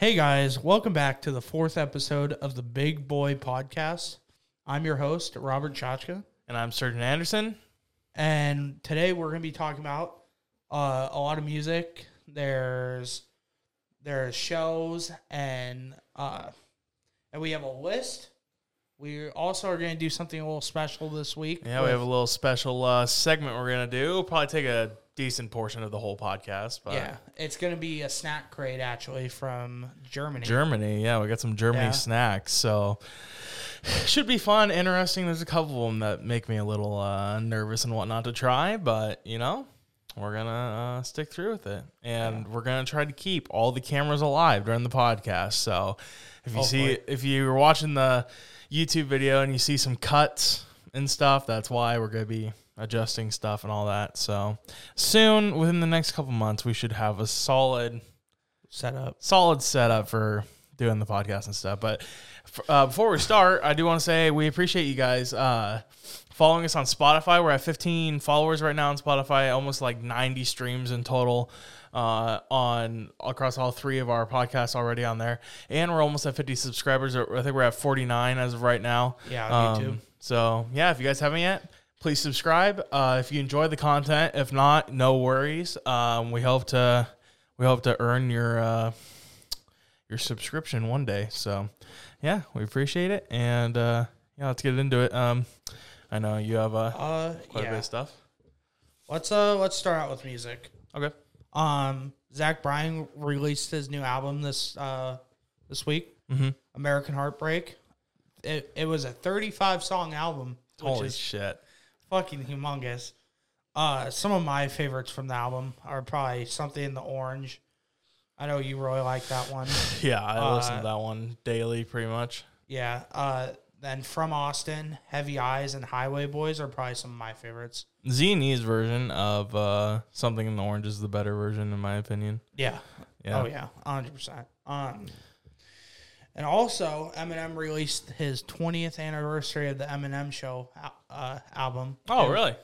[0.00, 4.16] Hey guys, welcome back to the fourth episode of the Big Boy Podcast.
[4.66, 7.54] I'm your host, Robert Chachka, And I'm Sturgeon Anderson.
[8.14, 10.22] and today we're going to be talking about
[10.70, 12.06] uh, a lot of music.
[12.26, 13.24] There's
[14.02, 16.46] there's shows and uh,
[17.34, 18.30] and we have a list.
[18.96, 21.60] We also are going to do something a little special this week.
[21.66, 24.14] Yeah, we have a little special uh, segment we're gonna do.
[24.14, 27.80] We'll probably take a decent portion of the whole podcast, but yeah, it's going to
[27.80, 30.46] be a snack crate actually from Germany.
[30.46, 31.90] Germany, yeah, we got some Germany Yeah.
[31.92, 32.98] snacks, so
[34.06, 35.26] should be fun, interesting.
[35.26, 38.32] There's a couple of them that make me a little uh, nervous and whatnot to
[38.32, 39.66] try, but you know,
[40.16, 43.80] we're gonna uh, stick through with it, and we're gonna try to keep all the
[43.80, 45.54] cameras alive during the podcast.
[45.54, 45.96] So
[46.44, 48.26] if you see, if you were watching the
[48.70, 53.30] YouTube video and you see some cuts and stuff, that's why we're gonna be adjusting
[53.30, 54.16] stuff and all that.
[54.16, 54.58] So
[54.96, 58.00] soon, within the next couple months, we should have a solid
[58.68, 59.16] setup.
[59.20, 60.44] solid setup for
[60.76, 61.78] doing the podcast and stuff.
[61.80, 62.04] But
[62.68, 65.82] uh, before we start, I do want to say we appreciate you guys uh,
[66.32, 67.42] following us on Spotify.
[67.42, 71.50] We're at 15 followers right now on Spotify, almost like 90 streams in total.
[71.92, 76.36] Uh, on across all three of our podcasts already on there, and we're almost at
[76.36, 77.16] 50 subscribers.
[77.16, 79.16] I think we're at 49 as of right now.
[79.28, 79.88] Yeah, on YouTube.
[79.88, 81.68] Um, so yeah, if you guys haven't yet,
[82.00, 82.82] please subscribe.
[82.90, 85.76] Uh, if you enjoy the content, if not, no worries.
[85.86, 87.06] Um, we hope to
[87.58, 88.92] we hope to earn your uh,
[90.08, 91.28] your subscription one day.
[91.30, 91.68] So
[92.22, 94.04] yeah, we appreciate it, and uh,
[94.38, 95.14] yeah, let's get into it.
[95.14, 95.46] Um,
[96.10, 98.12] I know you have uh, Uh, quite a bit of stuff.
[99.08, 100.70] Let's uh let's start out with music.
[100.94, 101.14] Okay.
[101.52, 105.18] Um, Zach Bryan released his new album this uh
[105.68, 106.50] this week, Mm-hmm.
[106.74, 107.76] American Heartbreak.
[108.44, 111.60] It it was a 35 song album, Holy is shit!
[112.10, 113.12] Fucking humongous.
[113.74, 117.62] Uh, some of my favorites from the album are probably something in the orange.
[118.36, 119.68] I know you really like that one.
[120.02, 122.44] Yeah, I listen Uh, to that one daily, pretty much.
[122.66, 123.02] Yeah.
[123.12, 123.48] Uh,
[123.80, 127.86] then from Austin, Heavy Eyes and Highway Boys are probably some of my favorites.
[128.10, 131.78] Z and E's version of uh, something in the orange is the better version, in
[131.78, 132.40] my opinion.
[132.56, 132.78] Yeah.
[133.24, 133.42] Yeah.
[133.42, 134.46] Oh yeah, hundred percent.
[134.66, 135.06] Um,
[136.34, 140.70] and also Eminem released his twentieth anniversary of the Eminem Show
[141.10, 141.96] uh, album.
[142.08, 142.56] Oh, And- really?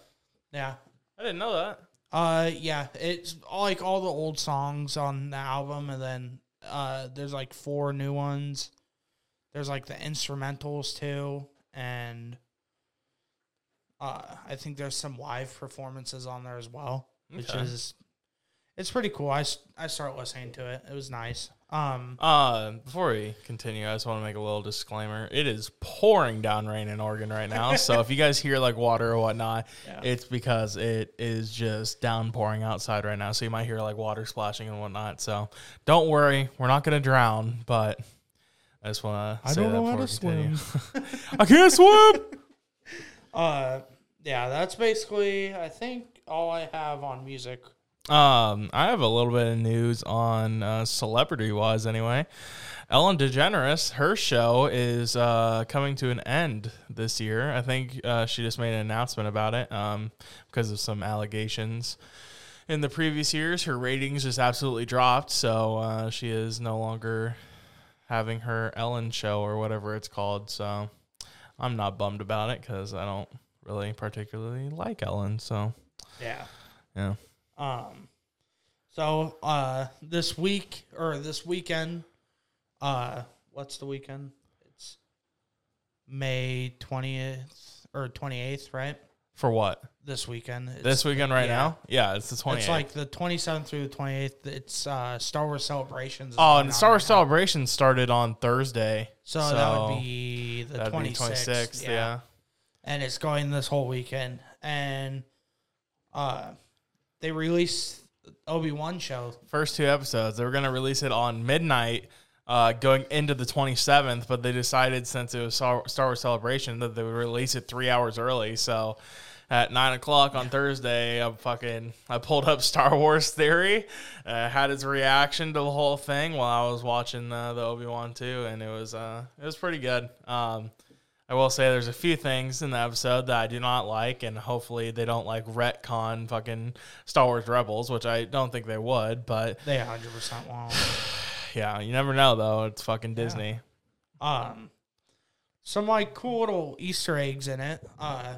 [0.53, 0.75] Yeah.
[1.19, 1.81] I didn't know that.
[2.13, 2.87] Uh, yeah.
[2.95, 7.53] It's all, like all the old songs on the album, and then uh, there's like
[7.53, 8.71] four new ones.
[9.53, 12.37] There's like the instrumentals too, and
[14.01, 17.95] uh, I think there's some live performances on there as well, which is
[18.77, 19.31] it's pretty cool.
[19.31, 19.45] I,
[19.77, 20.83] I start listening to it.
[20.91, 21.51] It was nice.
[21.69, 25.29] Um, Uh, before we continue, I just want to make a little disclaimer.
[25.33, 27.75] It is pouring down rain in Oregon right now.
[27.75, 30.01] so if you guys hear like water or whatnot, Yeah.
[30.05, 33.33] it's because it is just downpouring outside right now.
[33.33, 35.21] So you might hear like water splashing and whatnot.
[35.21, 35.51] So
[35.87, 37.99] don't worry, we're not going to drown, but
[38.83, 41.07] I just want to I say don't that know how before to we continue.
[41.41, 42.41] I can't swim.
[43.35, 43.81] uh,
[44.25, 47.61] yeah, that's basically I think all I have on music.
[48.09, 52.27] Um, I have a little bit of news on uh, celebrity wise, anyway.
[52.89, 57.51] Ellen DeGeneres, her show is uh, coming to an end this year.
[57.51, 60.13] I think uh, she just made an announcement about it um,
[60.47, 61.99] because of some allegations
[62.69, 63.65] in the previous years.
[63.65, 67.35] Her ratings just absolutely dropped, so uh, she is no longer
[68.09, 70.49] having her Ellen show or whatever it's called.
[70.49, 70.89] So
[71.59, 73.29] I'm not bummed about it because I don't
[73.65, 75.41] really particularly like Ellen.
[75.41, 75.75] So
[76.21, 76.45] Yeah.
[76.95, 77.15] yeah.
[77.59, 78.09] Um,
[78.91, 82.05] so uh, this week or this weekend,
[82.81, 84.33] uh, what's the weekend?
[84.67, 84.99] It's
[86.09, 88.97] May twentieth or twenty eighth, right?
[89.35, 89.83] For what?
[90.03, 90.71] This weekend.
[90.71, 91.57] It's, this weekend right yeah.
[91.57, 91.79] now?
[91.89, 92.57] Yeah, it's the 28th.
[92.57, 94.47] It's like the twenty seventh through the twenty eighth.
[94.47, 96.37] It's uh, Star Wars celebrations.
[96.39, 97.21] oh, and Star Wars right now.
[97.21, 99.11] Celebration started on Thursday.
[99.25, 101.83] So, that would be the that'd be twenty sixth.
[101.87, 102.21] yeah.
[102.85, 104.39] and it's going this whole weekend.
[104.63, 105.23] And
[106.15, 106.53] uh,
[107.27, 108.03] they released
[108.47, 109.35] Obi Wan show.
[109.49, 110.37] First two episodes.
[110.37, 112.07] They were going to release it on midnight
[112.47, 116.95] uh, going into the 27th, but they decided since it was Star Wars Celebration that
[116.95, 118.55] they would release it three hours early.
[118.55, 118.99] So
[119.51, 123.87] at nine o'clock on Thursday, I fucking I pulled up Star Wars Theory,
[124.25, 127.87] uh, had his reaction to the whole thing while I was watching uh, the Obi
[127.87, 130.09] Wan two, and it was uh, it was pretty good.
[130.29, 130.71] Um,
[131.29, 134.23] I will say there's a few things in the episode that I do not like,
[134.23, 136.75] and hopefully they don't like retcon fucking
[137.05, 139.27] Star Wars Rebels, which I don't think they would.
[139.27, 140.73] But They hundred percent won't.
[141.55, 142.65] yeah, you never know though.
[142.65, 143.59] It's fucking Disney.
[144.21, 144.71] Um,
[145.63, 147.85] some like cool little Easter eggs in it.
[147.99, 148.37] Uh,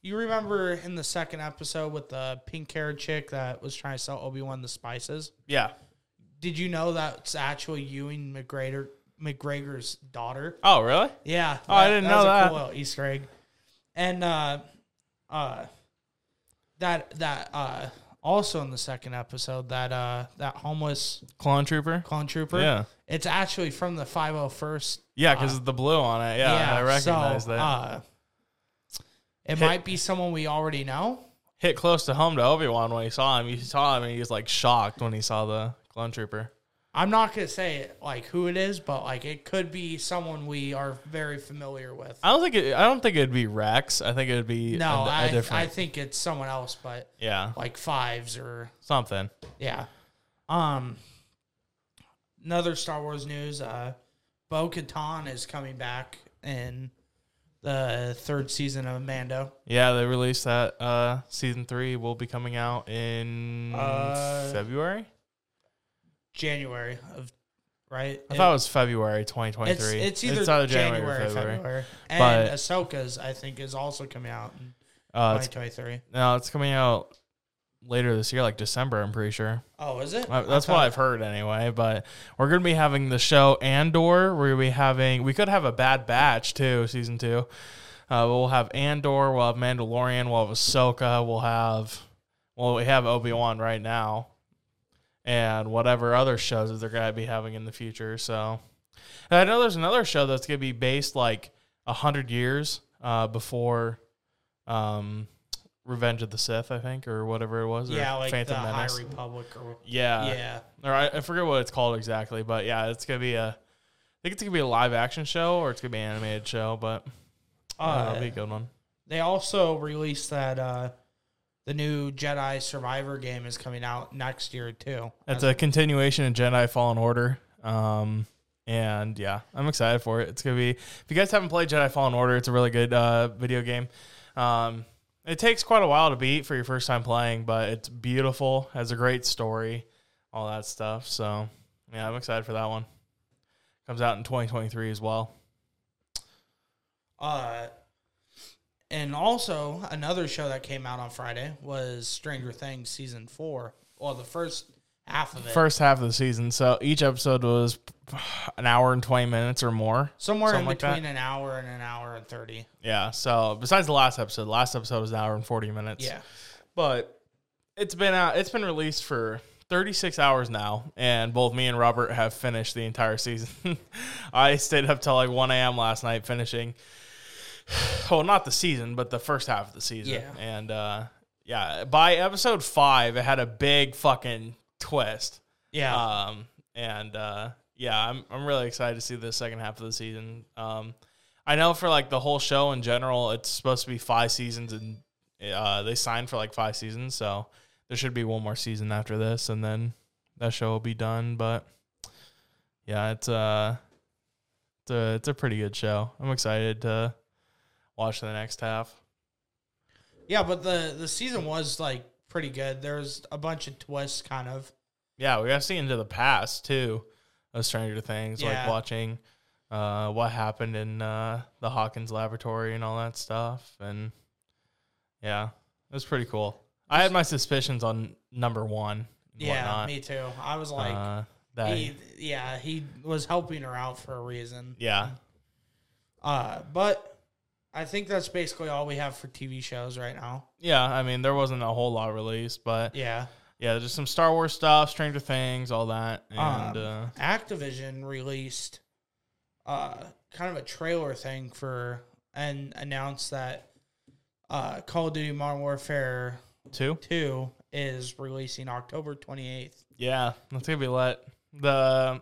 [0.00, 4.02] you remember in the second episode with the pink haired chick that was trying to
[4.02, 5.30] sell Obi Wan the spices?
[5.46, 5.72] Yeah.
[6.40, 8.88] did you know that's actually Ewan McGregor
[9.22, 10.58] McGregor's daughter?
[10.62, 11.10] Oh, really?
[11.24, 11.58] Yeah.
[11.68, 12.44] Oh, I didn't know was that.
[12.44, 13.22] A cool little Easter egg.
[13.94, 14.58] And uh,
[15.28, 15.66] uh,
[16.78, 17.86] that that uh,
[18.22, 22.02] also in the second episode that uh that homeless Clone Trooper.
[22.04, 22.60] clone trooper.
[22.60, 22.84] Yeah.
[23.06, 25.00] It's actually from the 501st.
[25.16, 26.38] Yeah, because of the blue on it.
[26.38, 27.58] Yeah, I recognize so, that.
[27.58, 28.00] Uh,
[29.44, 31.24] it Hit- might be someone we already know.
[31.58, 33.48] Hit close to home to Obi Wan when he saw him.
[33.48, 36.52] You saw him and he was like shocked when he saw the Clone Trooper.
[36.92, 40.74] I'm not gonna say like who it is, but like it could be someone we
[40.74, 42.18] are very familiar with.
[42.22, 42.74] I don't think it.
[42.74, 44.02] I don't think it'd be Rex.
[44.02, 45.62] I think it'd be No, a, a I different.
[45.62, 49.30] I think it's someone else, but yeah, like fives or something.
[49.60, 49.84] yeah.
[50.48, 50.96] Um,
[52.44, 53.60] another Star Wars news.
[53.60, 53.92] Uh,
[54.50, 56.90] Bo Katan is coming back in
[57.62, 59.52] the third season of Mando.
[59.64, 60.80] Yeah, they released that.
[60.80, 65.06] Uh, season three will be coming out in Uh, February.
[66.34, 67.32] January of
[67.90, 68.20] right.
[68.30, 70.00] I thought it was February 2023.
[70.00, 71.84] it's, it's either January, or February.
[72.08, 72.18] And
[72.48, 74.74] But- Ahsoka's I think is also coming out in
[75.12, 76.00] Uh, 2023.
[76.12, 77.16] no, it's coming out
[77.82, 79.00] later this year, like December.
[79.02, 79.62] I'm pretty sure.
[79.78, 80.30] Oh, is it?
[80.30, 81.70] Uh, That's what I've heard anyway.
[81.74, 82.04] But
[82.38, 84.34] we're gonna be having the show Andor.
[84.34, 85.22] We're gonna be having.
[85.22, 87.46] We could have a Bad Batch too, season two.
[88.10, 89.32] Uh, we'll have Andor.
[89.32, 90.28] We'll have Mandalorian.
[90.30, 91.26] We'll have Ahsoka.
[91.26, 92.00] We'll have.
[92.56, 94.26] Well, we have Obi Wan right now,
[95.30, 98.18] and whatever other shows that they're gonna be having in the future.
[98.18, 98.58] So,
[99.30, 101.52] and I know there's another show that's gonna be based like
[101.86, 104.00] a hundred years uh, before.
[104.66, 105.28] Um,
[105.84, 107.90] Revenge of the Sith, I think, or whatever it was.
[107.90, 108.96] Yeah, like Phantom the Menace.
[108.98, 110.60] High Republic or Yeah, yeah.
[110.84, 113.48] or I, I forget what it's called exactly, but yeah, it's gonna be a.
[113.50, 116.46] I think it's gonna be a live action show or it's gonna be an animated
[116.46, 117.06] show, but
[117.78, 118.68] uh, Uh, that'll be a good one.
[119.06, 120.90] They also released that uh,
[121.66, 125.12] the new Jedi Survivor game is coming out next year too.
[125.28, 128.26] It's a continuation of Jedi Fallen Order, um,
[128.66, 130.28] and yeah, I'm excited for it.
[130.28, 130.70] It's gonna be.
[130.70, 133.88] If you guys haven't played Jedi Fallen Order, it's a really good uh, video game.
[134.36, 134.84] Um,
[135.24, 138.70] it takes quite a while to beat for your first time playing, but it's beautiful.
[138.72, 139.86] Has a great story,
[140.32, 141.06] all that stuff.
[141.06, 141.48] So
[141.92, 142.84] yeah, I'm excited for that one.
[143.86, 145.34] Comes out in 2023 as well.
[147.18, 147.66] Uh,
[148.90, 153.74] and also another show that came out on Friday was Stranger Things season four.
[153.98, 154.66] Well, the first
[155.06, 156.50] half of it, first half of the season.
[156.50, 157.78] So each episode was
[158.56, 160.10] an hour and 20 minutes or more.
[160.18, 162.66] somewhere in something like between an hour and an hour and thirty.
[162.82, 163.10] Yeah.
[163.10, 166.04] So besides the last episode, the last episode was an hour and 40 minutes.
[166.04, 166.20] Yeah,
[166.74, 167.20] But
[167.76, 170.92] it's been out, it's been released for 36 hours now.
[170.96, 173.76] And both me and Robert have finished the entire season.
[174.32, 175.76] I stayed up till like 1 a.m.
[175.76, 176.74] last night finishing.
[178.10, 180.14] Well, not the season, but the first half of the season.
[180.14, 180.30] Yeah.
[180.36, 181.04] And uh,
[181.44, 185.40] yeah, by episode five, it had a big fucking twist.
[185.70, 185.94] yeah.
[185.94, 189.92] Um, and uh, yeah, I'm I'm really excited to see the second half of the
[189.92, 190.44] season.
[190.56, 190.94] Um,
[191.46, 194.72] I know for like the whole show in general, it's supposed to be five seasons,
[194.72, 194.98] and
[195.52, 197.46] uh, they signed for like five seasons, so
[197.88, 199.94] there should be one more season after this, and then
[200.38, 201.36] that show will be done.
[201.36, 201.66] But
[202.86, 203.76] yeah, it's uh,
[204.82, 206.10] it's a it's a pretty good show.
[206.20, 207.14] I'm excited to
[208.00, 208.92] watch the next half.
[210.26, 212.80] yeah, but the the season was like pretty good.
[212.82, 214.70] There was a bunch of twists, kind of.
[215.18, 217.04] Yeah, we got to see into the past too
[217.52, 219.18] of Stranger Things, like watching
[219.70, 223.76] uh, what happened in uh, the Hawkins laboratory and all that stuff.
[223.80, 224.12] And
[225.22, 225.48] yeah,
[225.90, 226.62] it was pretty cool.
[226.88, 229.06] I had my suspicions on number one.
[229.36, 229.86] Yeah, whatnot.
[229.88, 230.24] me too.
[230.40, 231.22] I was like, uh,
[231.54, 234.74] that, he, yeah, he was helping her out for a reason.
[234.78, 235.10] yeah,
[236.22, 237.09] Uh, but
[237.72, 240.44] I think that's basically all we have for TV shows right now.
[240.58, 240.82] yeah.
[240.82, 243.26] I mean, there wasn't a whole lot released, but Yeah.
[243.58, 248.80] yeah, just some Star Wars stuff, Stranger Things, all that, and Um, uh, Activision released
[249.66, 252.02] uh, kind of a trailer thing for
[252.34, 253.70] and announced that
[254.48, 256.40] uh, Call of Duty Modern Warfare
[256.72, 256.96] two.
[256.96, 259.84] 2 is releasing October 28th.
[259.96, 261.20] Yeah, that's gonna be lit.
[261.52, 262.20] The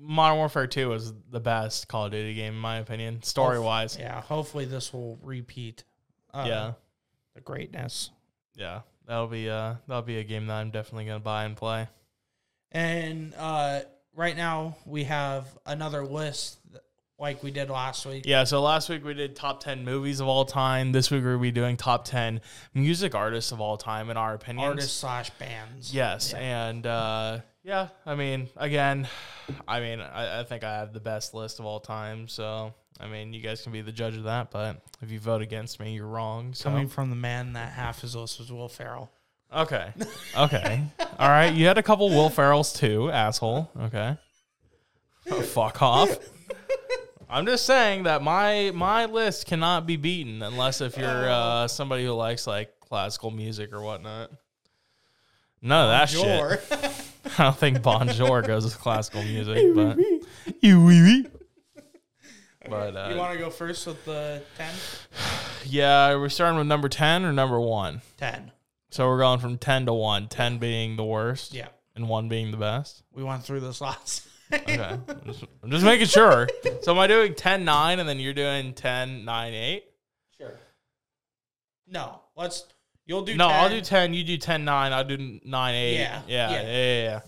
[0.00, 3.96] Modern Warfare Two is the best Call of Duty game in my opinion, story wise.
[3.98, 5.84] Yeah, hopefully this will repeat
[6.34, 6.72] uh, yeah,
[7.34, 8.10] the greatness.
[8.54, 11.88] yeah, that'll be uh that'll be a game that I'm definitely gonna buy and play.
[12.72, 13.80] And uh,
[14.14, 16.58] right now we have another list
[17.18, 18.24] like we did last week.
[18.26, 20.92] Yeah, so last week we did top ten movies of all time.
[20.92, 22.40] This week we'll be doing top ten
[22.74, 24.68] music artists of all time in our opinion.
[24.68, 25.94] Artists slash bands.
[25.94, 26.40] Yes, Yeah.
[26.68, 29.08] and uh, yeah, I mean, again,
[29.66, 32.28] I mean, I, I think I have the best list of all time.
[32.28, 34.52] So, I mean, you guys can be the judge of that.
[34.52, 36.54] But if you vote against me, you're wrong.
[36.54, 39.10] So, Coming from the man that half his list was Will Ferrell.
[39.52, 39.92] Okay.
[40.38, 40.82] Okay.
[41.18, 41.52] All right.
[41.52, 43.68] You had a couple Will Ferrells too, asshole.
[43.80, 44.16] Okay.
[45.30, 46.16] Oh, fuck off.
[47.28, 52.04] I'm just saying that my my list cannot be beaten unless if you're uh, somebody
[52.04, 54.30] who likes like classical music or whatnot.
[55.62, 57.12] None of that shit.
[57.26, 57.32] Sure.
[57.38, 59.98] I don't think Bonjour goes with classical music, but
[60.60, 61.26] you wee wee.
[62.68, 64.74] You uh, want to go first with the 10?
[65.66, 68.02] yeah, are we're starting with number ten or number one.
[68.16, 68.50] 10.
[68.90, 70.28] So we're going from ten to one.
[70.28, 71.68] Ten being the worst, Yeah.
[71.94, 73.02] and one being the best.
[73.12, 74.26] We went through this last.
[74.52, 76.48] Okay, I'm, just, I'm just making sure.
[76.82, 79.84] So am I doing 10 9 and then you're doing 10 9 8?
[80.38, 80.52] Sure.
[81.88, 82.64] No, let's.
[83.06, 83.36] You'll do.
[83.36, 83.56] No, 10.
[83.60, 84.14] I'll do 10.
[84.14, 84.92] You do 10 9.
[84.92, 85.94] I'll do 9 8.
[85.94, 86.50] Yeah, Yeah.
[86.50, 86.62] Yeah.
[86.62, 87.02] yeah.
[87.02, 87.20] Yeah.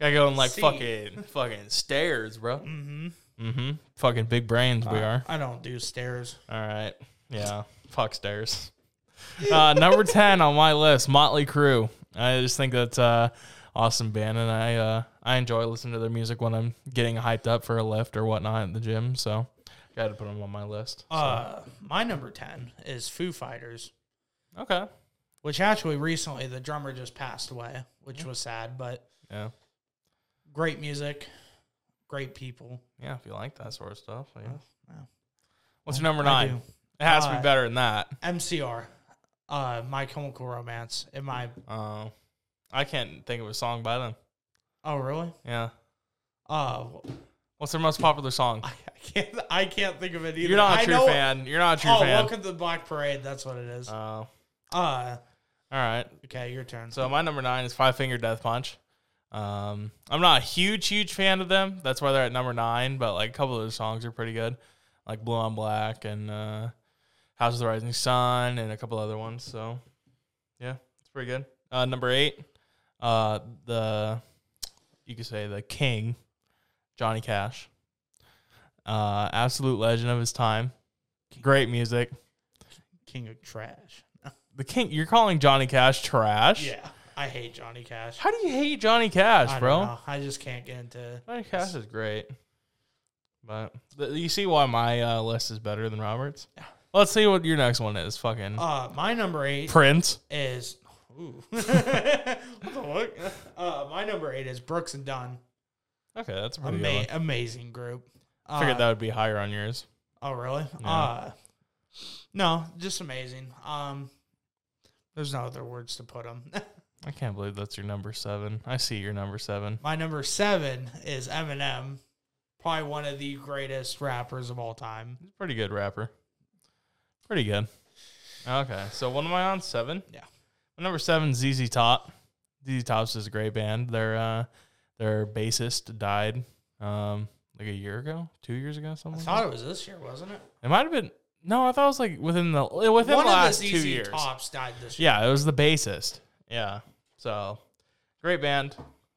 [0.00, 0.60] Gotta go in like See.
[0.60, 2.58] fucking fucking stairs, bro.
[2.58, 3.06] Mm-hmm.
[3.40, 3.70] Mm-hmm.
[3.96, 5.24] Fucking big brains we are.
[5.26, 6.36] I don't do stairs.
[6.48, 6.92] All right.
[7.30, 7.62] Yeah.
[7.88, 8.70] Fuck stairs.
[9.50, 11.88] Uh, number 10 on my list, Motley Crue.
[12.14, 13.30] I just think that's uh
[13.74, 17.46] awesome band and I uh I enjoy listening to their music when I'm getting hyped
[17.48, 19.16] up for a lift or whatnot at the gym.
[19.16, 19.46] So
[19.96, 21.04] got to put them on my list.
[21.10, 23.92] So, Uh, my number 10 is Foo Fighters,
[24.58, 24.84] okay.
[25.44, 29.50] Which actually recently the drummer just passed away, which was sad, but Yeah.
[30.54, 31.28] great music,
[32.08, 32.80] great people.
[32.98, 34.26] Yeah, if you like that sort of stuff.
[34.34, 34.42] Yeah.
[34.88, 34.94] yeah.
[35.82, 36.62] What's your number nine?
[36.98, 38.08] It has to Uh, be better than that.
[38.22, 38.86] MCR,
[39.50, 41.08] uh, My Chemical Romance.
[41.12, 42.08] In my Uh,
[42.72, 44.16] I can't think of a song by them.
[44.82, 45.30] oh really?
[45.44, 45.68] Yeah.
[46.48, 46.86] Uh,
[47.58, 48.60] What's their most popular song?
[48.64, 50.48] I, I can't I can't think of it either.
[50.48, 51.44] You're not a I true know- fan.
[51.44, 52.08] You're not a true oh, fan.
[52.08, 53.22] welcome to the Black Parade.
[53.22, 53.90] That's what it is.
[53.90, 54.26] Oh.
[54.72, 55.18] Uh,
[55.72, 56.90] all Uh, okay, your turn.
[56.90, 58.78] So my number nine is Five Finger Death Punch.
[59.32, 61.80] Um, I'm not a huge, huge fan of them.
[61.82, 62.98] That's why they're at number nine.
[62.98, 64.56] But like a couple of their songs are pretty good,
[65.06, 66.68] like Blue on Black and uh,
[67.34, 69.42] House of the Rising Sun and a couple other ones.
[69.42, 69.80] So
[70.60, 71.44] yeah, it's pretty good.
[71.72, 72.38] Uh, number eight,
[73.00, 74.22] uh, the
[75.06, 76.14] you could say the king,
[76.96, 77.68] Johnny Cash.
[78.86, 80.70] Uh, absolute legend of his time.
[81.40, 82.10] Great music.
[83.06, 84.04] King of Trash.
[84.56, 84.90] The king.
[84.90, 86.66] You're calling Johnny Cash trash?
[86.66, 88.18] Yeah, I hate Johnny Cash.
[88.18, 89.78] How do you hate Johnny Cash, I bro?
[89.78, 89.98] don't know.
[90.06, 91.20] I just can't get into.
[91.26, 92.26] Johnny Cash is great,
[93.44, 96.46] but th- you see why my uh, list is better than Robert's.
[96.56, 96.64] Yeah.
[96.92, 98.16] Let's see what your next one is.
[98.16, 100.20] Fucking Uh, my number eight Prince.
[100.30, 100.76] is.
[101.18, 101.42] Ooh.
[101.50, 102.38] what the
[102.72, 103.10] fuck?
[103.56, 105.38] Uh, my number eight is Brooks and Dunn.
[106.16, 107.20] Okay, that's a pretty Ama- good one.
[107.22, 108.08] amazing group.
[108.46, 109.86] Uh, Figured that would be higher on yours.
[110.22, 110.66] Oh, really?
[110.84, 111.30] Uh,
[112.32, 113.48] no, just amazing.
[113.64, 114.10] Um,
[115.14, 116.44] there's no other words to put them.
[117.06, 118.60] I can't believe that's your number seven.
[118.66, 119.78] I see your number seven.
[119.82, 121.98] My number seven is Eminem,
[122.60, 125.18] probably one of the greatest rappers of all time.
[125.20, 126.10] He's a pretty good rapper.
[127.26, 127.68] Pretty good.
[128.46, 129.60] Okay, so what am I on?
[129.60, 130.02] Seven.
[130.12, 130.20] Yeah.
[130.78, 132.10] My number seven, ZZ Top.
[132.66, 133.90] ZZ Top's is a great band.
[133.90, 134.44] Their uh,
[134.98, 136.44] their bassist died
[136.80, 137.28] um
[137.58, 139.18] like a year ago, two years ago, I something.
[139.20, 140.40] like thought it was this year, wasn't it?
[140.62, 141.10] It might have been.
[141.46, 143.88] No, I thought it was like within the within one the last of the two
[143.88, 144.08] years.
[144.08, 145.10] Tops died this year.
[145.10, 146.20] Yeah, it was the bassist.
[146.50, 146.80] Yeah,
[147.18, 147.58] so
[148.22, 148.76] great band,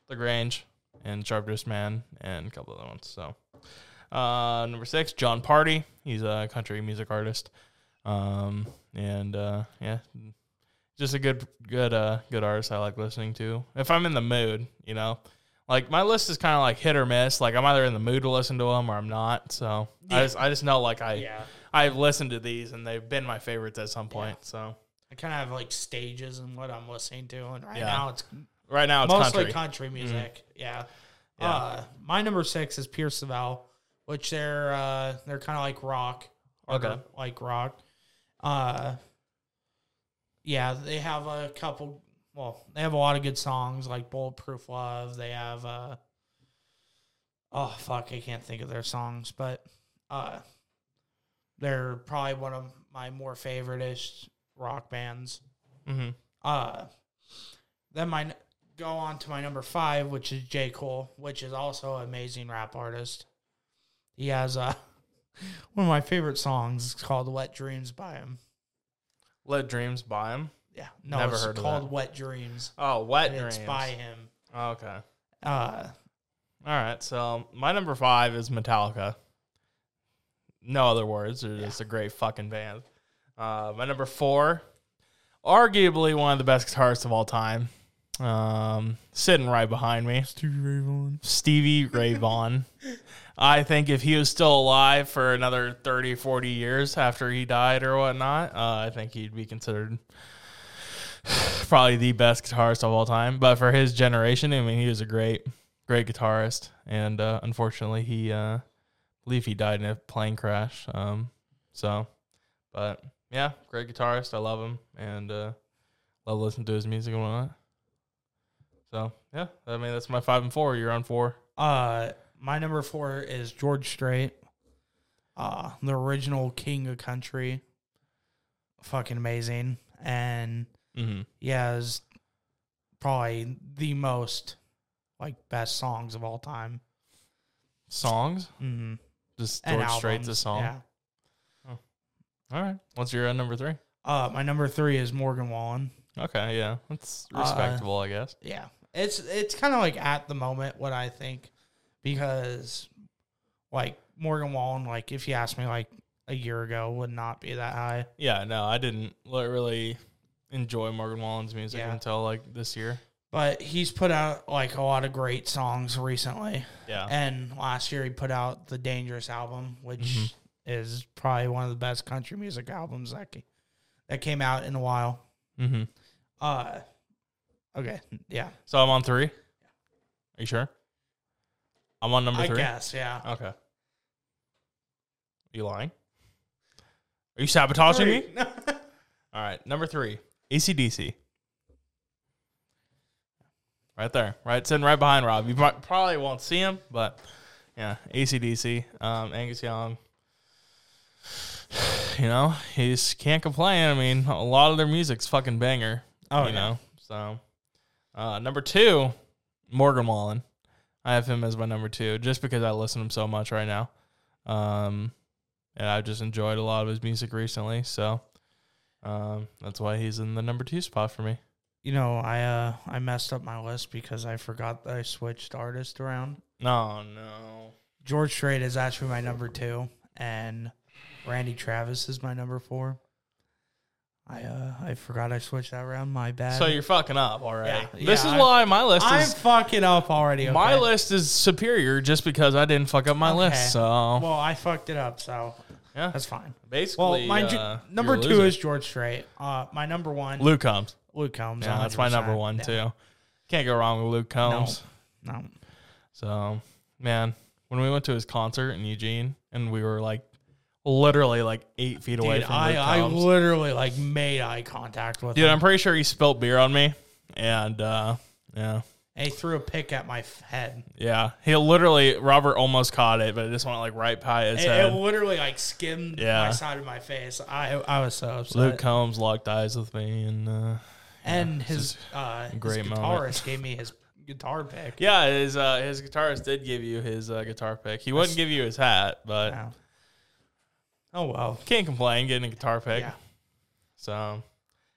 [0.10, 0.66] La Grange,
[1.06, 3.08] and Sharpest Man, and a couple other ones.
[3.08, 3.36] So
[4.12, 5.86] uh, number six, John Pardi.
[6.04, 7.50] He's a country music artist,
[8.04, 10.00] um, and uh, yeah,
[10.98, 12.72] just a good, good, uh, good artist.
[12.72, 14.68] I like listening to if I'm in the mood.
[14.86, 15.20] You know,
[15.70, 17.40] like my list is kind of like hit or miss.
[17.40, 19.52] Like I'm either in the mood to listen to them or I'm not.
[19.52, 21.14] So I just, I just know like I.
[21.16, 21.42] Yeah.
[21.74, 24.38] I've listened to these and they've been my favorites at some point.
[24.46, 24.76] So
[25.12, 27.86] I kind of have like stages and what I'm listening to, and right Yeah.
[27.86, 28.24] now it's
[28.70, 29.88] right now it's mostly country.
[29.88, 29.94] Mm-hmm.
[29.96, 30.44] music.
[30.56, 30.84] Yeah.
[31.40, 31.50] Yeah.
[31.50, 33.66] Uh, my number six is Pierce The Veil,
[34.06, 36.28] which they're uh, they're kind of like rock.
[36.70, 36.98] Okay.
[37.18, 37.80] Like rock.
[38.42, 38.96] Uh,
[40.44, 42.02] yeah, they have a couple.
[42.34, 45.66] Well, they have a lot of good songs like "Bulletproof Love." They have.
[45.66, 45.96] Uh,
[47.52, 49.64] oh fuck, I can't think of their songs, but
[50.10, 50.40] uh,
[51.60, 55.42] they're probably one of my more favorite-ish rock bands.
[55.88, 56.10] hmm
[56.44, 56.86] Uh,
[57.94, 58.34] then my
[58.78, 62.48] go on to my number five, which is J Cole, which is also an amazing
[62.48, 63.26] rap artist.
[64.16, 64.74] He has uh,
[65.74, 66.94] one of my favorite songs.
[66.96, 68.38] Called "Wet Dreams" by him.
[69.46, 70.52] Let dreams buy him.
[70.76, 71.92] Yeah, no, Never it's heard of called that.
[71.92, 73.58] "Wet Dreams." Oh, wet dreams.
[73.58, 74.30] It's by him.
[74.54, 74.98] Oh, okay.
[75.44, 75.88] Uh,
[76.66, 77.02] All right.
[77.02, 79.16] So my number five is Metallica.
[80.68, 81.42] No other words.
[81.42, 82.82] They're just a great fucking band.
[83.38, 84.62] Uh, my number four,
[85.46, 87.70] arguably one of the best guitarists of all time.
[88.20, 91.20] Um, sitting right behind me, Stevie Ray Vaughan.
[91.22, 92.66] Stevie Ray Vaughan.
[93.38, 97.84] I think if he was still alive for another 30, 40 years after he died
[97.84, 100.00] or whatnot, uh, I think he'd be considered
[101.70, 103.38] probably the best guitarist of all time.
[103.38, 105.46] But for his generation, I mean, he was a great,
[105.86, 106.70] great guitarist.
[106.88, 108.60] And uh, unfortunately, he, uh,
[109.28, 110.86] believe he died in a plane crash.
[110.94, 111.30] Um,
[111.74, 112.08] so,
[112.74, 114.34] but yeah, great guitarist.
[114.34, 115.52] I love him and uh,
[116.26, 117.52] love listening to his music and whatnot.
[118.92, 120.78] So yeah, I mean that's my five and four.
[120.78, 121.36] You're on four.
[121.58, 124.32] Uh, my number four is George Strait,
[125.36, 127.62] uh, the original king of country.
[128.84, 130.68] Fucking amazing, and
[130.98, 131.22] Mm-hmm.
[131.42, 132.02] yeah, is
[133.00, 134.56] probably the most
[135.20, 136.80] like best songs of all time.
[137.90, 138.94] Songs, Mm-hmm.
[139.40, 140.62] Just And George Strait's a song.
[140.62, 140.76] Yeah.
[142.50, 143.74] All right, what's your uh, number three?
[144.06, 145.92] Uh, my number three is Morgan Wallen.
[146.18, 148.38] Okay, yeah, that's Uh, respectable, I guess.
[148.42, 151.52] Yeah, it's it's kind of like at the moment what I think
[152.04, 152.88] because
[153.74, 155.88] like Morgan Wallen, like if you asked me like
[156.30, 158.06] a year ago, would not be that high.
[158.18, 159.98] Yeah, no, I didn't really
[160.50, 161.92] enjoy Morgan Wallen's music Yeah.
[161.92, 162.98] until like this year.
[163.38, 168.04] But he's put out like a lot of great songs recently, Yeah, and last year
[168.04, 170.34] he put out the Dangerous album, which Mhm.
[170.66, 173.46] is probably one of the best country music albums that ca-
[174.08, 175.20] that came out in a while.
[175.60, 175.84] mm-hmm.
[176.42, 176.80] Uh,
[177.76, 179.26] okay, yeah, So I'm on three.
[179.26, 179.32] Are
[180.40, 180.68] you sure?
[182.02, 182.46] I'm on number three.
[182.46, 182.58] I three.
[182.58, 183.22] guess, yeah.
[183.24, 183.46] Okay.
[183.46, 183.56] Are
[185.52, 185.92] you lying?
[187.38, 188.24] Are you sabotaging me?
[188.38, 190.18] All right, number three,
[190.50, 191.14] ACDC.
[193.98, 195.48] Right there, right sitting right behind Rob.
[195.48, 197.18] You probably won't see him, but
[197.76, 199.98] yeah, ACDC, um, Angus Young.
[202.18, 203.90] You know, he can't complain.
[203.90, 206.02] I mean, a lot of their music's fucking banger.
[206.32, 206.56] Oh, you yeah.
[206.56, 206.80] know.
[206.98, 207.40] So,
[208.16, 209.14] uh, number two,
[209.72, 210.42] Morgan Wallen.
[211.06, 213.52] I have him as my number two, just because I listen to him so much
[213.52, 213.92] right now.
[214.48, 215.12] Um,
[215.76, 217.84] and I've just enjoyed a lot of his music recently.
[217.84, 218.22] So,
[219.04, 221.38] um, that's why he's in the number two spot for me.
[221.84, 225.56] You know, I uh I messed up my list because I forgot that I switched
[225.56, 226.42] artist around.
[226.60, 227.74] No, no.
[228.04, 230.72] George Strait is actually my number two, and
[231.26, 233.00] Randy Travis is my number four.
[234.30, 236.12] I uh I forgot I switched that around.
[236.12, 236.58] My bad.
[236.60, 237.70] So you're fucking up already.
[237.70, 240.50] Yeah, this yeah, is I- why my list I'm is fucking up already.
[240.50, 243.40] my list is superior just because I didn't fuck up my Okay.
[243.40, 243.72] list.
[243.72, 245.56] So Well, I fucked it up, so
[245.96, 246.54] yeah, that's fine.
[246.70, 249.24] basically, Well, my uh, number two is George Strait.
[249.38, 250.96] Uh, my number one, Luke Combs.
[251.18, 251.66] Luke Combs.
[251.66, 252.64] Yeah, that's my number one Yeah.
[252.64, 252.94] too.
[253.50, 254.84] Can't go wrong with Luke Combs.
[255.24, 255.44] No,
[256.14, 256.62] So,
[257.00, 257.34] man,
[257.70, 260.22] when we went to his concert in Eugene and we were like
[260.86, 263.24] literally like eight feet away dude, from I Luke I Combs.
[263.24, 265.52] literally like made eye contact with Dude, him.
[265.52, 266.94] I'm pretty sure he spilt beer on me.
[267.36, 268.16] And uh
[268.56, 268.82] yeah.
[269.16, 270.84] and he threw a pick at my head.
[270.96, 271.32] Yeah.
[271.44, 274.70] He literally Robert almost caught it, but it just went like right by his It,
[274.70, 276.44] it literally like skimmed Yeah.
[276.44, 277.42] my side of my face.
[277.50, 278.56] I I was so upset.
[278.56, 280.74] Luke Combs locked eyes with me and uh
[281.28, 283.06] and his uh great his moment.
[283.08, 283.94] guitarist gave me his
[284.26, 284.96] guitar pick.
[285.00, 288.02] yeah, his uh, his guitarist did give you his uh, guitar pick.
[288.02, 289.54] He wouldn't give you his hat, but.
[291.14, 291.60] Oh well.
[291.66, 293.02] can't complain getting a guitar pick.
[293.02, 293.14] Yeah.
[293.96, 294.44] So,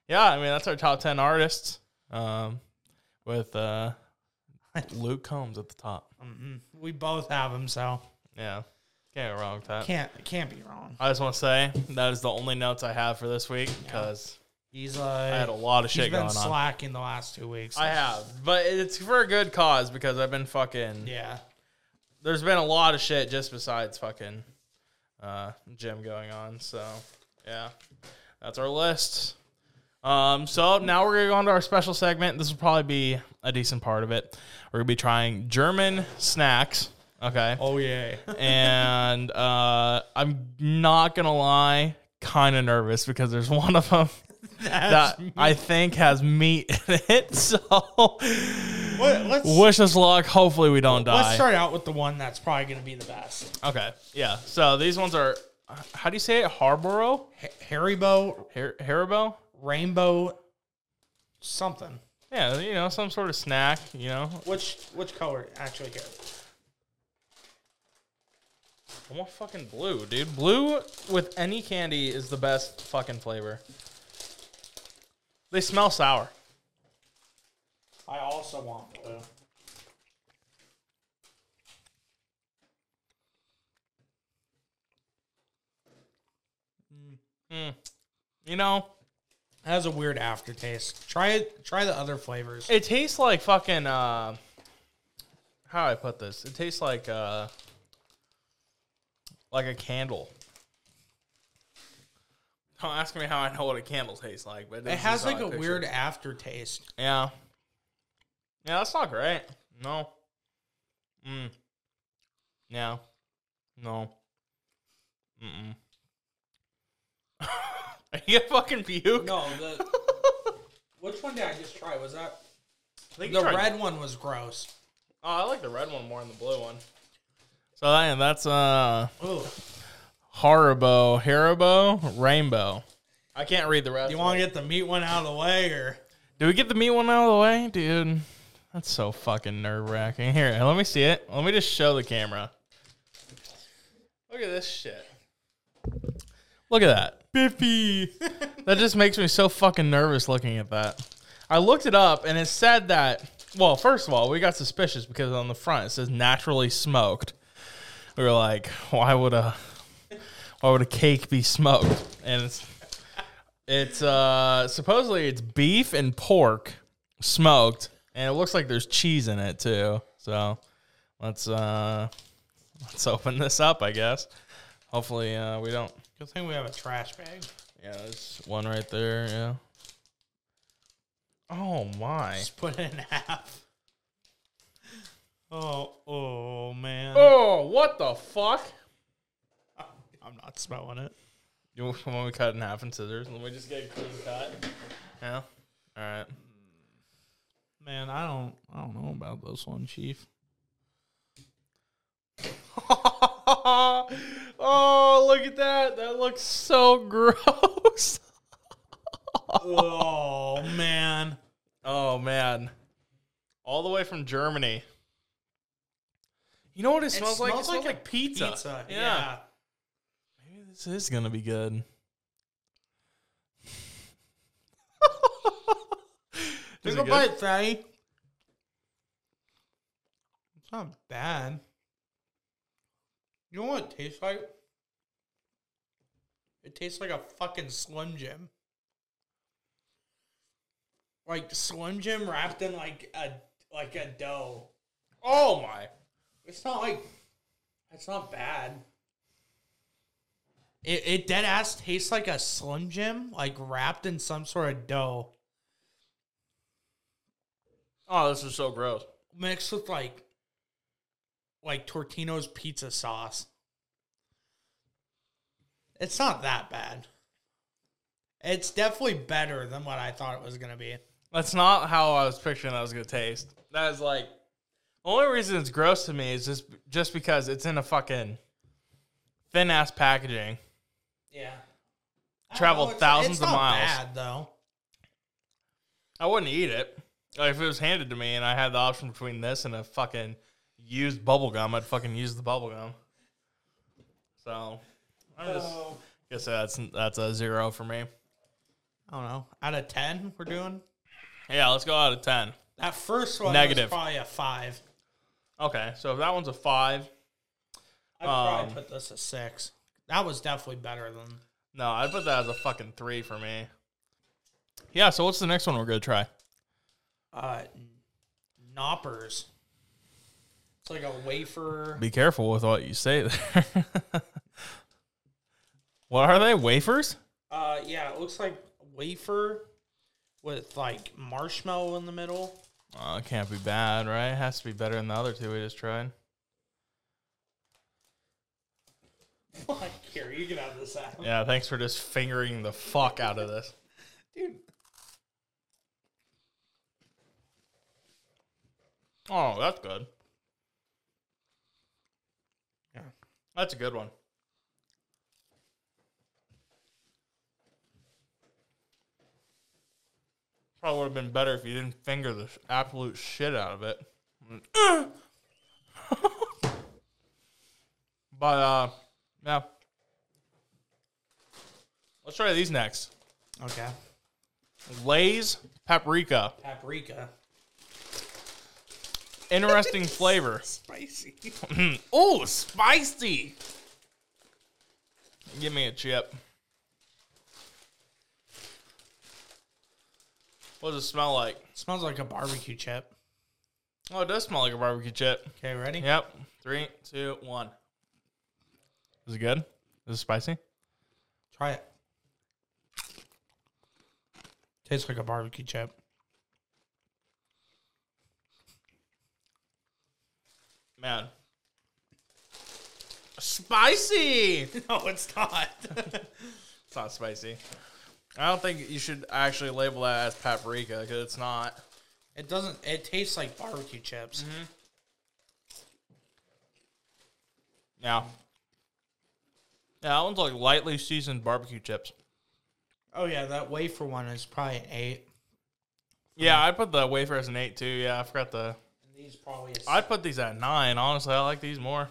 [0.07, 1.79] yeah, I mean that's our top ten artists,
[2.11, 2.59] um,
[3.25, 3.91] with uh,
[4.93, 6.09] Luke Combs at the top.
[6.23, 6.59] Mhm.
[6.73, 8.01] We both have him, so
[8.37, 8.63] Yeah,
[9.15, 9.85] can't go wrong with that.
[9.85, 10.95] can't can't be wrong.
[10.99, 13.69] I just want to say that is the only notes I have for this week
[13.83, 14.37] because
[14.71, 16.43] He's like I had a lot of he's shit been going on.
[16.47, 17.77] slacking the last two weeks.
[17.77, 21.07] I have, but it's for a good cause because I've been fucking.
[21.07, 21.39] Yeah.
[22.23, 24.43] There's been a lot of shit just besides fucking
[25.21, 26.59] uh, gym going on.
[26.61, 26.81] So
[27.45, 27.69] yeah,
[28.41, 29.35] that's our list.
[30.03, 32.37] Um, so now we're gonna go on to our special segment.
[32.37, 34.37] This will probably be a decent part of it.
[34.71, 36.89] We're gonna be trying German snacks.
[37.21, 37.57] Okay.
[37.59, 38.15] Oh yeah.
[38.39, 44.07] and uh, I'm not gonna lie, kind of nervous because there's one of them
[44.61, 47.35] that I think has meat in it.
[47.35, 48.17] So
[48.99, 50.25] let's wish us luck.
[50.25, 51.15] Hopefully we don't die.
[51.15, 53.59] let's start out with the one that's probably going to be the best.
[53.63, 54.37] Okay, yeah.
[54.37, 55.35] So these ones are.
[55.93, 56.51] How do you say it?
[56.51, 59.35] Harborough, H- Haribo Har- Haribo.
[59.61, 60.37] Rainbow
[61.39, 61.99] something.
[62.31, 63.79] Yeah, you know, some sort of snack.
[63.93, 66.01] You know, Which which color actually here?
[69.13, 70.35] I want fucking blue, dude.
[70.35, 73.59] Blue with any candy is the best fucking flavor.
[75.51, 76.29] They smell sour.
[78.07, 79.19] I also want blue.
[88.45, 88.85] You know,
[89.65, 91.07] It has a weird aftertaste.
[91.09, 91.63] Try it.
[91.63, 92.69] Try the other flavors.
[92.69, 94.35] It tastes like fucking uh
[95.67, 96.43] how do I put this?
[96.45, 97.47] It tastes like uh
[99.51, 100.29] like a candle.
[102.81, 105.39] Don't ask me how I know what a candle tastes like, but It has like
[105.39, 105.93] a picture weird it.
[105.93, 106.81] aftertaste.
[106.97, 107.29] Yeah.
[108.65, 109.41] Yeah, that's not great.
[109.83, 110.09] No.
[111.27, 111.49] Mm.
[112.69, 112.97] Yeah.
[113.81, 114.09] No.
[115.43, 115.75] Mm-mm.
[118.13, 119.25] Are you gonna fucking puke?
[119.25, 119.85] No, the
[120.99, 121.97] which one did I just try?
[121.97, 122.41] Was that
[123.13, 124.71] I think the red one was gross.
[125.23, 126.75] Oh, I like the red one more than the blue one.
[127.75, 129.41] So that's uh Ooh.
[130.37, 132.83] Haribo, Haribo, Rainbow.
[133.35, 134.11] I can't read the rest.
[134.11, 135.97] You want to get the meat one out of the way, or
[136.39, 138.21] Do we get the meat one out of the way, dude?
[138.73, 140.33] That's so fucking nerve wracking.
[140.33, 141.27] Here, let me see it.
[141.29, 142.51] Let me just show the camera.
[144.31, 145.05] Look at this shit.
[146.69, 147.21] Look at that.
[147.33, 148.09] BiFi.
[148.65, 151.05] that just makes me so fucking nervous looking at that.
[151.49, 155.05] I looked it up and it said that, well, first of all, we got suspicious
[155.05, 157.33] because on the front it says naturally smoked.
[158.15, 159.55] We were like, why would a
[160.61, 162.05] why would a cake be smoked?
[162.23, 162.65] And it's
[163.67, 166.73] it's uh supposedly it's beef and pork
[167.21, 170.01] smoked, and it looks like there's cheese in it too.
[170.17, 170.57] So
[171.19, 172.07] let's uh
[172.81, 174.27] let's open this up, I guess.
[174.87, 177.43] Hopefully uh we don't good thing we have a trash bag.
[177.83, 179.53] Yeah, there's one right there, yeah.
[181.49, 182.35] Oh my.
[182.37, 183.65] Just put it in half.
[185.53, 187.13] Oh, oh man!
[187.17, 188.65] Oh, what the fuck?
[190.21, 191.13] I'm not smelling it.
[191.75, 193.29] You want me to cut it in half in scissors?
[193.29, 194.65] Let me just get a clean cut.
[195.21, 195.41] Yeah.
[195.97, 196.25] All right.
[197.85, 200.27] Man, I don't, I don't know about this one, Chief.
[204.59, 205.97] oh, look at that.
[205.97, 208.19] That looks so gross.
[209.49, 211.37] oh man!
[211.83, 212.69] Oh, man.
[213.63, 214.83] All the way from Germany.
[216.73, 217.55] You know what it smells, like?
[217.55, 218.49] It smells like, a pizza.
[218.49, 218.97] Pizza, Yeah.
[218.97, 219.37] yeah.
[220.87, 221.83] Maybe this is to be good.
[226.83, 227.85] Take a bite, Fatty.
[230.55, 231.59] It's not bad.
[233.51, 234.41] You know what it tastes like?
[236.63, 238.49] It tastes like a fucking Slim Jim.
[241.27, 243.33] Like Slim Jim wrapped in like a
[243.71, 244.69] like a dough.
[245.23, 245.87] Oh, my.
[246.45, 247.05] It's not like
[247.91, 248.81] it's not bad.
[250.83, 254.87] It it dead ass tastes like a Slim Jim, like wrapped in some sort of
[254.87, 255.29] dough,
[258.07, 259.03] Oh, this is so gross.
[259.37, 260.23] mixed with like
[261.63, 263.45] like Totino's pizza sauce.
[265.99, 267.07] It's not that bad.
[268.43, 270.97] It's definitely better than what I thought it was gonna be.
[271.31, 273.55] That's not how I was picturing that was going to taste.
[273.71, 274.25] That is like,
[275.05, 278.37] the only reason it's gross to me is just, just because it's in a fucking
[279.53, 280.57] thin ass packaging.
[281.31, 281.53] Yeah.
[282.55, 283.79] Traveled thousands of miles.
[283.89, 284.49] Bad though.
[286.19, 286.97] I wouldn't eat it.
[287.37, 289.73] Like, if it was handed to me and I had the option between this and
[289.73, 290.35] a fucking
[290.85, 292.93] used bubble gum, I'd fucking use the bubble gum.
[294.43, 294.79] So,
[295.37, 295.97] I'm just Oh.
[296.29, 297.99] guess that's that's a zero for me.
[298.01, 299.45] I don't know.
[299.61, 300.81] Out of ten, we're doing.
[301.49, 302.53] Yeah, let's go out of ten.
[302.77, 303.89] That first one Negative.
[303.91, 304.79] was probably a five.
[305.59, 307.09] Okay, so if that one's a five,
[308.19, 309.71] I'd probably Um, put this a six.
[310.11, 311.37] That was definitely better than.
[311.73, 313.65] no, I'd put that as a fucking three for me.
[314.91, 316.27] Yeah, so what's the next one we're gonna try?
[317.31, 317.61] Uh,
[318.75, 319.45] Knoppers.
[320.81, 321.95] It's like a wafer.
[322.01, 323.85] Be careful with what you say there.
[326.09, 326.55] what are they?
[326.55, 327.15] Wafers?
[327.49, 328.61] Uh, yeah, it looks like
[328.93, 329.63] wafer
[330.43, 332.59] with like marshmallow in the middle.
[332.99, 334.31] Oh, it can't be bad, right?
[334.31, 336.11] It has to be better than the other two we just tried.
[339.67, 341.15] Like, here, you can have this out.
[341.21, 343.73] Yeah, thanks for just fingering the fuck out of this.
[344.35, 344.55] Dude,
[349.29, 350.07] Oh, that's good.
[352.93, 353.01] Yeah.
[353.55, 354.09] That's a good one.
[360.81, 363.99] Probably would have been better if you didn't finger the absolute shit out of it.
[368.37, 368.89] but uh
[369.45, 369.61] yeah.
[372.25, 373.13] Let's try these next.
[373.63, 373.87] okay.
[375.05, 376.53] Lay's paprika.
[376.63, 377.29] Paprika.
[379.49, 380.61] Interesting flavor.
[380.63, 381.35] Spicy.
[382.13, 383.55] oh, spicy.
[385.59, 386.33] Give me a chip.
[390.79, 391.57] What does it smell like?
[391.73, 393.11] Smells like a barbecue chip.
[394.13, 395.47] Oh, it does smell like a barbecue chip.
[395.57, 395.99] Okay, ready?
[395.99, 396.35] Yep.
[396.61, 397.69] Three, two, one.
[399.31, 399.59] Is it good?
[400.07, 400.57] Is it spicy?
[401.55, 401.83] Try it.
[404.89, 405.89] Tastes like a barbecue chip.
[411.01, 411.27] Man.
[413.39, 414.67] Spicy.
[414.89, 415.69] No, it's not.
[416.87, 417.55] It's not spicy.
[418.37, 421.79] I don't think you should actually label that as paprika because it's not.
[422.35, 422.77] it doesn't.
[422.85, 424.43] It tastes like barbecue chips.
[424.43, 424.63] Mm-hmm.
[428.03, 428.23] Yeah.
[430.01, 432.11] Yeah, that one's like lightly seasoned barbecue chips.
[433.13, 435.27] Oh yeah, that wafer one is probably an eight.
[436.35, 437.85] Yeah, I put the wafer as an eight too.
[437.85, 438.75] Yeah, I forgot the.
[439.05, 440.97] And these probably a, I'd put these at nine.
[440.97, 442.07] Honestly, I like these more.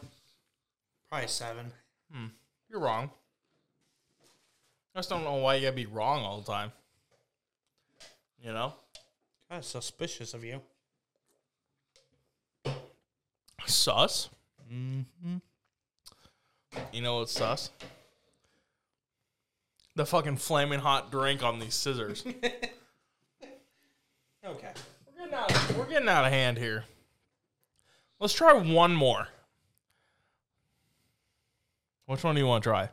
[1.08, 1.72] probably seven.
[2.12, 2.26] Hmm.
[2.68, 3.10] You're wrong.
[4.94, 6.72] I just don't know why you gotta be wrong all the time.
[8.42, 8.74] You know?
[9.48, 10.60] That's suspicious of you.
[13.66, 14.28] Sus.
[16.92, 17.70] You know what's sus?
[19.96, 22.24] The fucking flaming hot drink on these scissors.
[24.42, 24.72] Okay.
[25.06, 26.84] we're, getting out, of, we're getting out of hand here.
[28.18, 29.28] Let's try one more.
[32.06, 32.84] Which one do you want to try?
[32.84, 32.88] I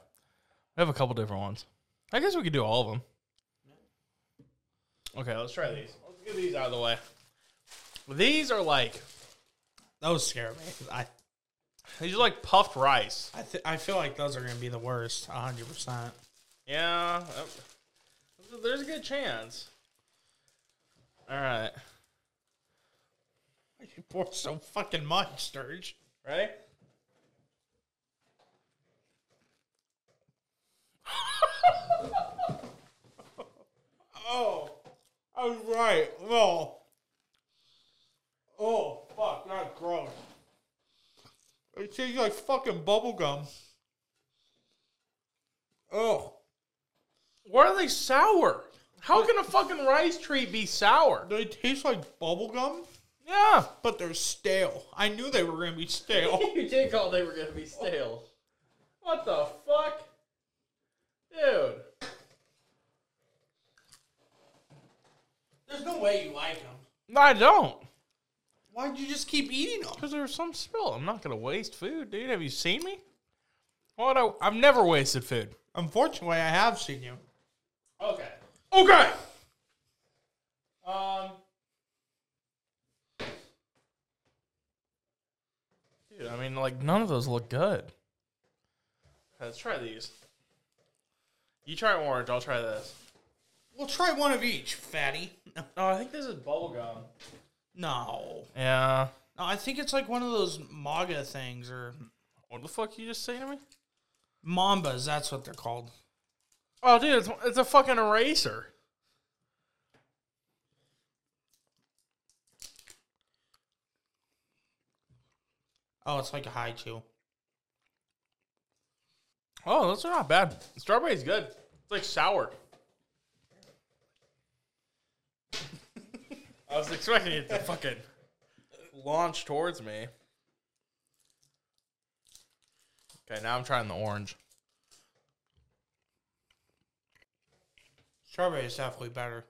[0.82, 1.66] have a couple different ones.
[2.12, 3.02] I guess we could do all of them.
[5.18, 5.94] Okay, let's try these.
[6.06, 6.98] Let's get these out of the way.
[8.10, 9.02] These are like
[10.02, 10.88] Those scare me.
[10.92, 11.06] I
[12.00, 13.32] these are like puffed rice.
[13.36, 15.26] I th- I feel like those are gonna be the worst.
[15.28, 16.14] hundred percent.
[16.68, 19.70] Yeah, uh, there's a good chance.
[21.30, 21.72] All right,
[23.96, 25.94] You pour so fucking much, Sturg.
[26.28, 26.52] ready?
[34.30, 34.72] Oh,
[35.36, 36.12] I was right.
[36.30, 36.76] Oh,
[38.60, 40.10] oh, fuck, that's gross.
[41.80, 43.46] It tastes like fucking bubble gum.
[45.92, 46.34] Oh,
[47.46, 48.64] Why are they sour?
[49.00, 51.26] How can a fucking rice treat be sour?
[51.30, 52.84] they taste like bubble gum,
[53.26, 53.64] Yeah.
[53.84, 54.86] but they're stale.
[54.96, 56.42] I knew they were gonna be stale.
[56.56, 58.24] you did call they were gonna be stale.
[59.02, 60.04] What the fuck?
[61.32, 61.76] Dude.
[65.70, 67.16] There's no way you like them.
[67.16, 67.76] I don't.
[68.78, 69.94] Why'd you just keep eating them?
[69.96, 70.94] Because there's some spill.
[70.94, 72.30] I'm not gonna waste food, dude.
[72.30, 73.00] Have you seen me?
[73.96, 74.18] What?
[74.18, 75.56] I, I've never wasted food.
[75.74, 77.14] Unfortunately, I have seen you.
[78.00, 78.30] Okay.
[78.72, 79.10] Okay.
[80.86, 81.32] Um.
[86.16, 87.84] Dude, I mean, like none of those look good.
[89.42, 90.12] Let's try these.
[91.66, 92.30] You try orange.
[92.30, 92.94] I'll try this.
[93.76, 95.32] We'll try one of each, fatty.
[95.76, 96.98] Oh, I think this is bubblegum.
[97.78, 98.46] No.
[98.56, 99.08] Yeah.
[99.38, 101.94] No, I think it's like one of those MAGA things or
[102.50, 103.60] What the fuck you just say to me?
[104.46, 105.06] Mambas.
[105.06, 105.92] That's what they're called.
[106.82, 108.68] Oh, dude, it's, it's a fucking eraser.
[116.06, 117.02] Oh, it's like a Hi-Chew.
[119.66, 120.56] Oh, those are not bad.
[120.78, 121.44] Strawberry's good.
[121.44, 122.52] It's like sour.
[126.70, 127.96] I was expecting it to fucking
[129.06, 130.08] launch towards me.
[133.30, 134.36] Okay, now I'm trying the orange.
[138.30, 139.46] Strawberry is definitely better.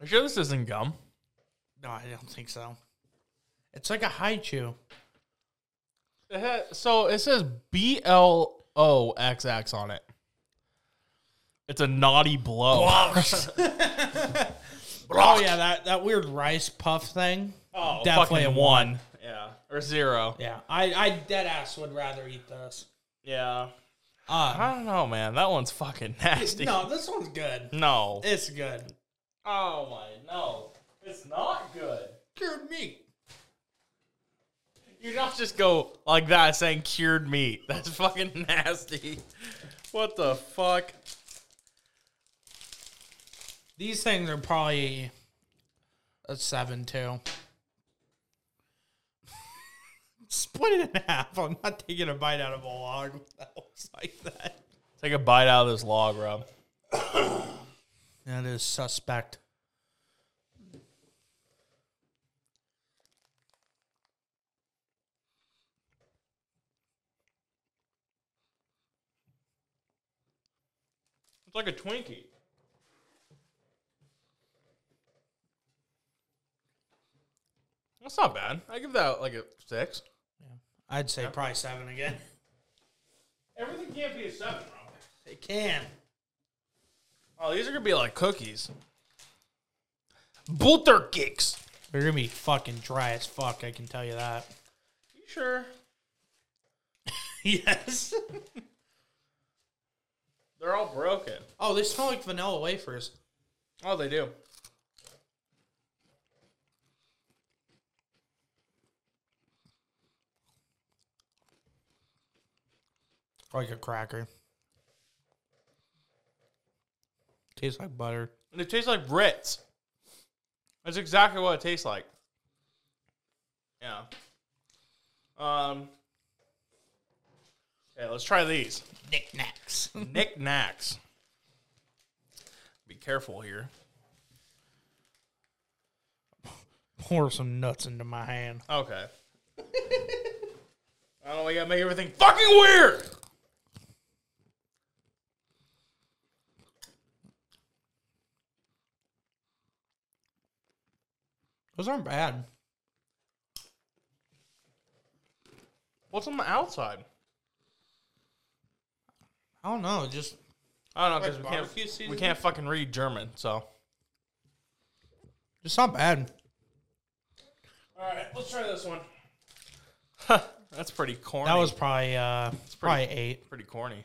[0.00, 0.94] Are you sure this isn't gum?
[1.82, 2.76] No, I don't think so.
[3.72, 4.74] It's like a Hi-Chew.
[6.30, 10.02] It ha- so it says B L O X X on it.
[11.68, 12.88] It's a naughty blow.
[15.10, 17.52] Oh yeah, that, that weird rice puff thing.
[17.74, 18.98] Oh, Definitely a one.
[19.22, 20.36] Yeah, or zero.
[20.38, 22.86] Yeah, I I dead ass would rather eat this.
[23.22, 23.68] Yeah.
[24.30, 25.34] Um, I don't know, man.
[25.36, 26.64] That one's fucking nasty.
[26.66, 27.70] no, this one's good.
[27.72, 28.20] No.
[28.24, 28.82] It's good.
[29.46, 30.72] Oh my, no.
[31.02, 32.08] It's not good.
[32.36, 33.06] Cured meat.
[35.00, 37.62] You don't just go like that saying cured meat.
[37.68, 39.18] That's fucking nasty.
[39.92, 40.92] What the fuck?
[43.78, 45.12] These things are probably
[46.28, 47.20] a seven too.
[50.28, 51.38] Split it in half.
[51.38, 54.58] I'm not taking a bite out of a log that looks like that.
[55.00, 56.44] Take a bite out of this log, Rob.
[58.26, 59.38] That is suspect.
[71.46, 72.24] It's like a Twinkie.
[78.08, 78.62] That's not bad.
[78.70, 80.00] I give that like a six.
[80.88, 82.14] I'd say probably seven again.
[83.58, 84.94] Everything can't be a seven, Rob.
[85.26, 85.82] It can.
[87.38, 88.70] Oh, these are gonna be like cookies.
[90.50, 91.62] Butter cakes.
[91.92, 93.62] They're gonna be fucking dry as fuck.
[93.62, 94.46] I can tell you that.
[95.14, 95.66] You sure?
[97.42, 98.14] yes.
[100.58, 101.34] They're all broken.
[101.60, 103.10] oh, they smell like vanilla wafers.
[103.84, 104.30] Oh, they do.
[113.52, 114.28] Like a cracker.
[117.56, 118.30] Tastes like butter.
[118.52, 119.58] And it tastes like Ritz.
[120.84, 122.04] That's exactly what it tastes like.
[123.82, 124.02] Yeah.
[125.38, 125.88] Um.
[127.98, 128.82] Okay, let's try these.
[129.10, 129.90] NicNac's.
[129.96, 130.98] NicNac's.
[132.86, 133.68] Be careful here.
[136.98, 138.62] Pour some nuts into my hand.
[138.68, 139.04] Okay.
[139.58, 139.62] I
[141.26, 141.44] don't know.
[141.44, 143.04] We gotta make everything fucking weird.
[151.78, 152.44] Those aren't bad.
[156.10, 157.04] What's on the outside?
[159.62, 160.08] I don't know.
[160.10, 160.34] Just
[160.96, 161.74] I don't know Like because we can't.
[161.76, 162.18] We seasoning?
[162.18, 163.28] can't fucking read German.
[163.36, 163.62] So.
[165.62, 166.32] just not bad.
[167.96, 168.98] All right, let's try this one.
[170.72, 171.46] That's pretty corny.
[171.46, 173.48] That was probably uh probably eight.
[173.48, 174.02] pretty corny.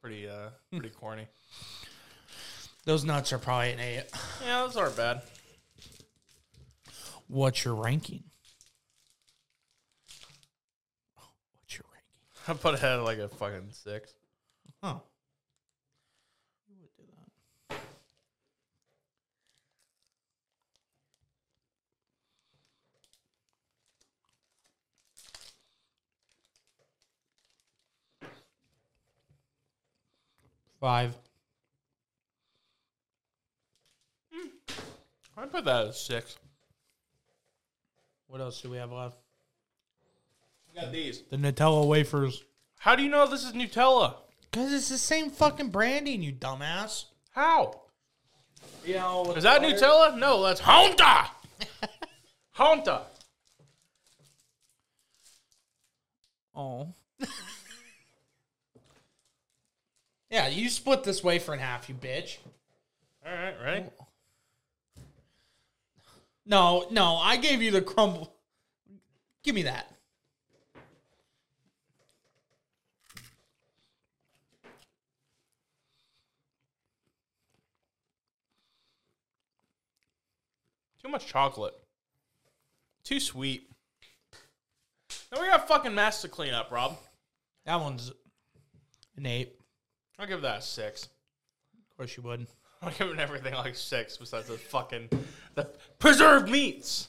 [0.00, 1.26] Pretty uh, pretty corny.
[2.84, 4.04] Those nuts are probably an eight.
[4.44, 5.22] Yeah, those aren't bad.
[7.30, 8.24] What's your ranking?
[11.52, 12.08] What's your ranking?
[12.48, 14.12] I put it at like a fucking six.
[14.82, 15.00] Oh.
[30.80, 31.14] Five.
[35.36, 36.36] I put that at a six.
[38.30, 39.18] What else do we have left?
[40.68, 41.22] We got these.
[41.30, 42.44] The Nutella wafers.
[42.78, 44.14] How do you know this is Nutella?
[44.52, 47.06] Cause it's the same fucking branding, you dumbass.
[47.32, 47.80] How?
[48.84, 50.16] You know, Is that Nutella?
[50.16, 51.26] No, that's Hanuta.
[52.56, 53.00] Hanuta.
[56.54, 56.94] Oh.
[60.30, 62.38] yeah, you split this wafer in half, you bitch.
[63.26, 63.86] All right, ready?
[66.50, 68.34] No, no, I gave you the crumble.
[69.44, 69.86] Give me that.
[81.00, 81.74] Too much chocolate.
[83.04, 83.70] Too sweet.
[85.32, 86.98] Now we got fucking mess to clean up, Rob.
[87.64, 88.10] That one's
[89.16, 89.54] an eight.
[90.18, 91.04] I'll give that a six.
[91.04, 92.48] Of course you would.
[92.82, 95.10] I'm giving everything like six besides the fucking
[95.54, 95.64] the
[95.98, 97.08] preserved meats.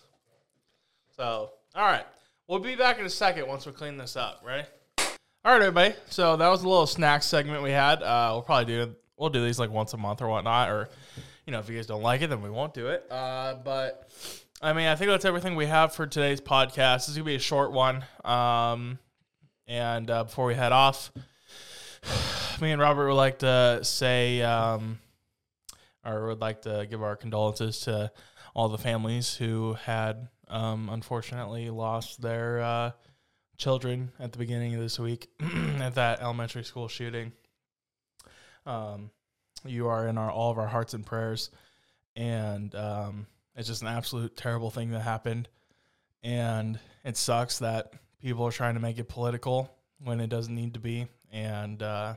[1.15, 2.05] So, all right,
[2.47, 4.41] we'll be back in a second once we clean this up.
[4.45, 4.67] Ready?
[4.99, 5.95] All right, everybody.
[6.09, 8.03] So that was a little snack segment we had.
[8.03, 10.89] Uh, we'll probably do we'll do these like once a month or whatnot, or
[11.45, 13.09] you know, if you guys don't like it, then we won't do it.
[13.09, 14.09] Uh, but
[14.61, 16.97] I mean, I think that's everything we have for today's podcast.
[16.97, 18.03] This is gonna be a short one.
[18.25, 18.99] Um,
[19.67, 21.13] and uh, before we head off,
[22.61, 24.41] me and Robert would like to say.
[24.41, 24.99] Um,
[26.05, 28.11] or would like to give our condolences to
[28.55, 32.91] all the families who had um, unfortunately lost their uh,
[33.57, 35.29] children at the beginning of this week
[35.79, 37.31] at that elementary school shooting.
[38.65, 39.11] Um,
[39.65, 41.49] you are in our all of our hearts and prayers,
[42.15, 45.47] and um, it's just an absolute terrible thing that happened,
[46.23, 49.71] and it sucks that people are trying to make it political
[50.03, 52.15] when it doesn't need to be, and uh,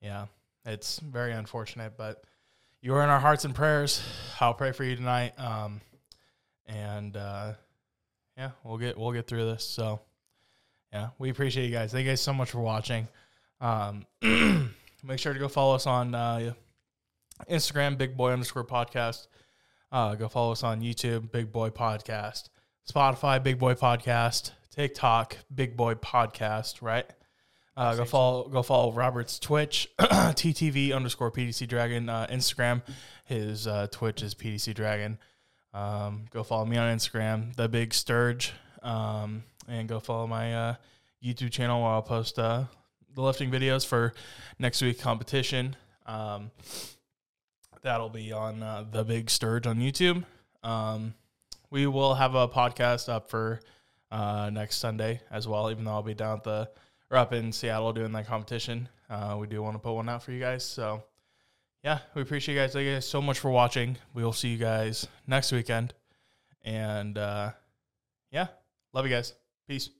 [0.00, 0.26] yeah,
[0.64, 2.24] it's very unfortunate, but
[2.80, 4.02] you are in our hearts and prayers.
[4.40, 5.38] I'll pray for you tonight.
[5.38, 5.80] Um,
[6.66, 7.54] and uh,
[8.36, 9.64] yeah, we'll get we'll get through this.
[9.64, 10.00] So
[10.92, 11.92] yeah, we appreciate you guys.
[11.92, 13.08] Thank you guys so much for watching.
[13.60, 14.06] Um,
[15.02, 16.52] make sure to go follow us on uh,
[17.50, 19.26] Instagram, Big Boy underscore podcast.
[19.90, 22.50] Uh, go follow us on YouTube, Big Boy Podcast,
[22.90, 26.82] Spotify, Big Boy Podcast, TikTok, Big Boy Podcast.
[26.82, 27.06] Right.
[27.78, 32.82] Uh, go follow go follow Robert's Twitch, TTV underscore PDC Dragon, uh, Instagram.
[33.24, 35.16] His uh, Twitch is PDC Dragon.
[35.72, 38.50] Um, go follow me on Instagram, The Big Sturg,
[38.82, 40.74] um, and go follow my uh,
[41.24, 42.64] YouTube channel where I'll post uh,
[43.14, 44.12] the lifting videos for
[44.58, 45.76] next week competition.
[46.04, 46.50] Um,
[47.82, 50.24] that'll be on uh, The Big Sturg on YouTube.
[50.64, 51.14] Um,
[51.70, 53.60] we will have a podcast up for
[54.10, 56.70] uh, next Sunday as well, even though I'll be down at the
[57.10, 58.88] or up in Seattle doing that competition.
[59.08, 60.64] Uh, we do want to put one out for you guys.
[60.64, 61.02] So,
[61.82, 62.72] yeah, we appreciate you guys.
[62.72, 63.96] Thank you guys so much for watching.
[64.14, 65.94] We will see you guys next weekend.
[66.64, 67.52] And uh,
[68.30, 68.48] yeah,
[68.92, 69.32] love you guys.
[69.66, 69.90] Peace.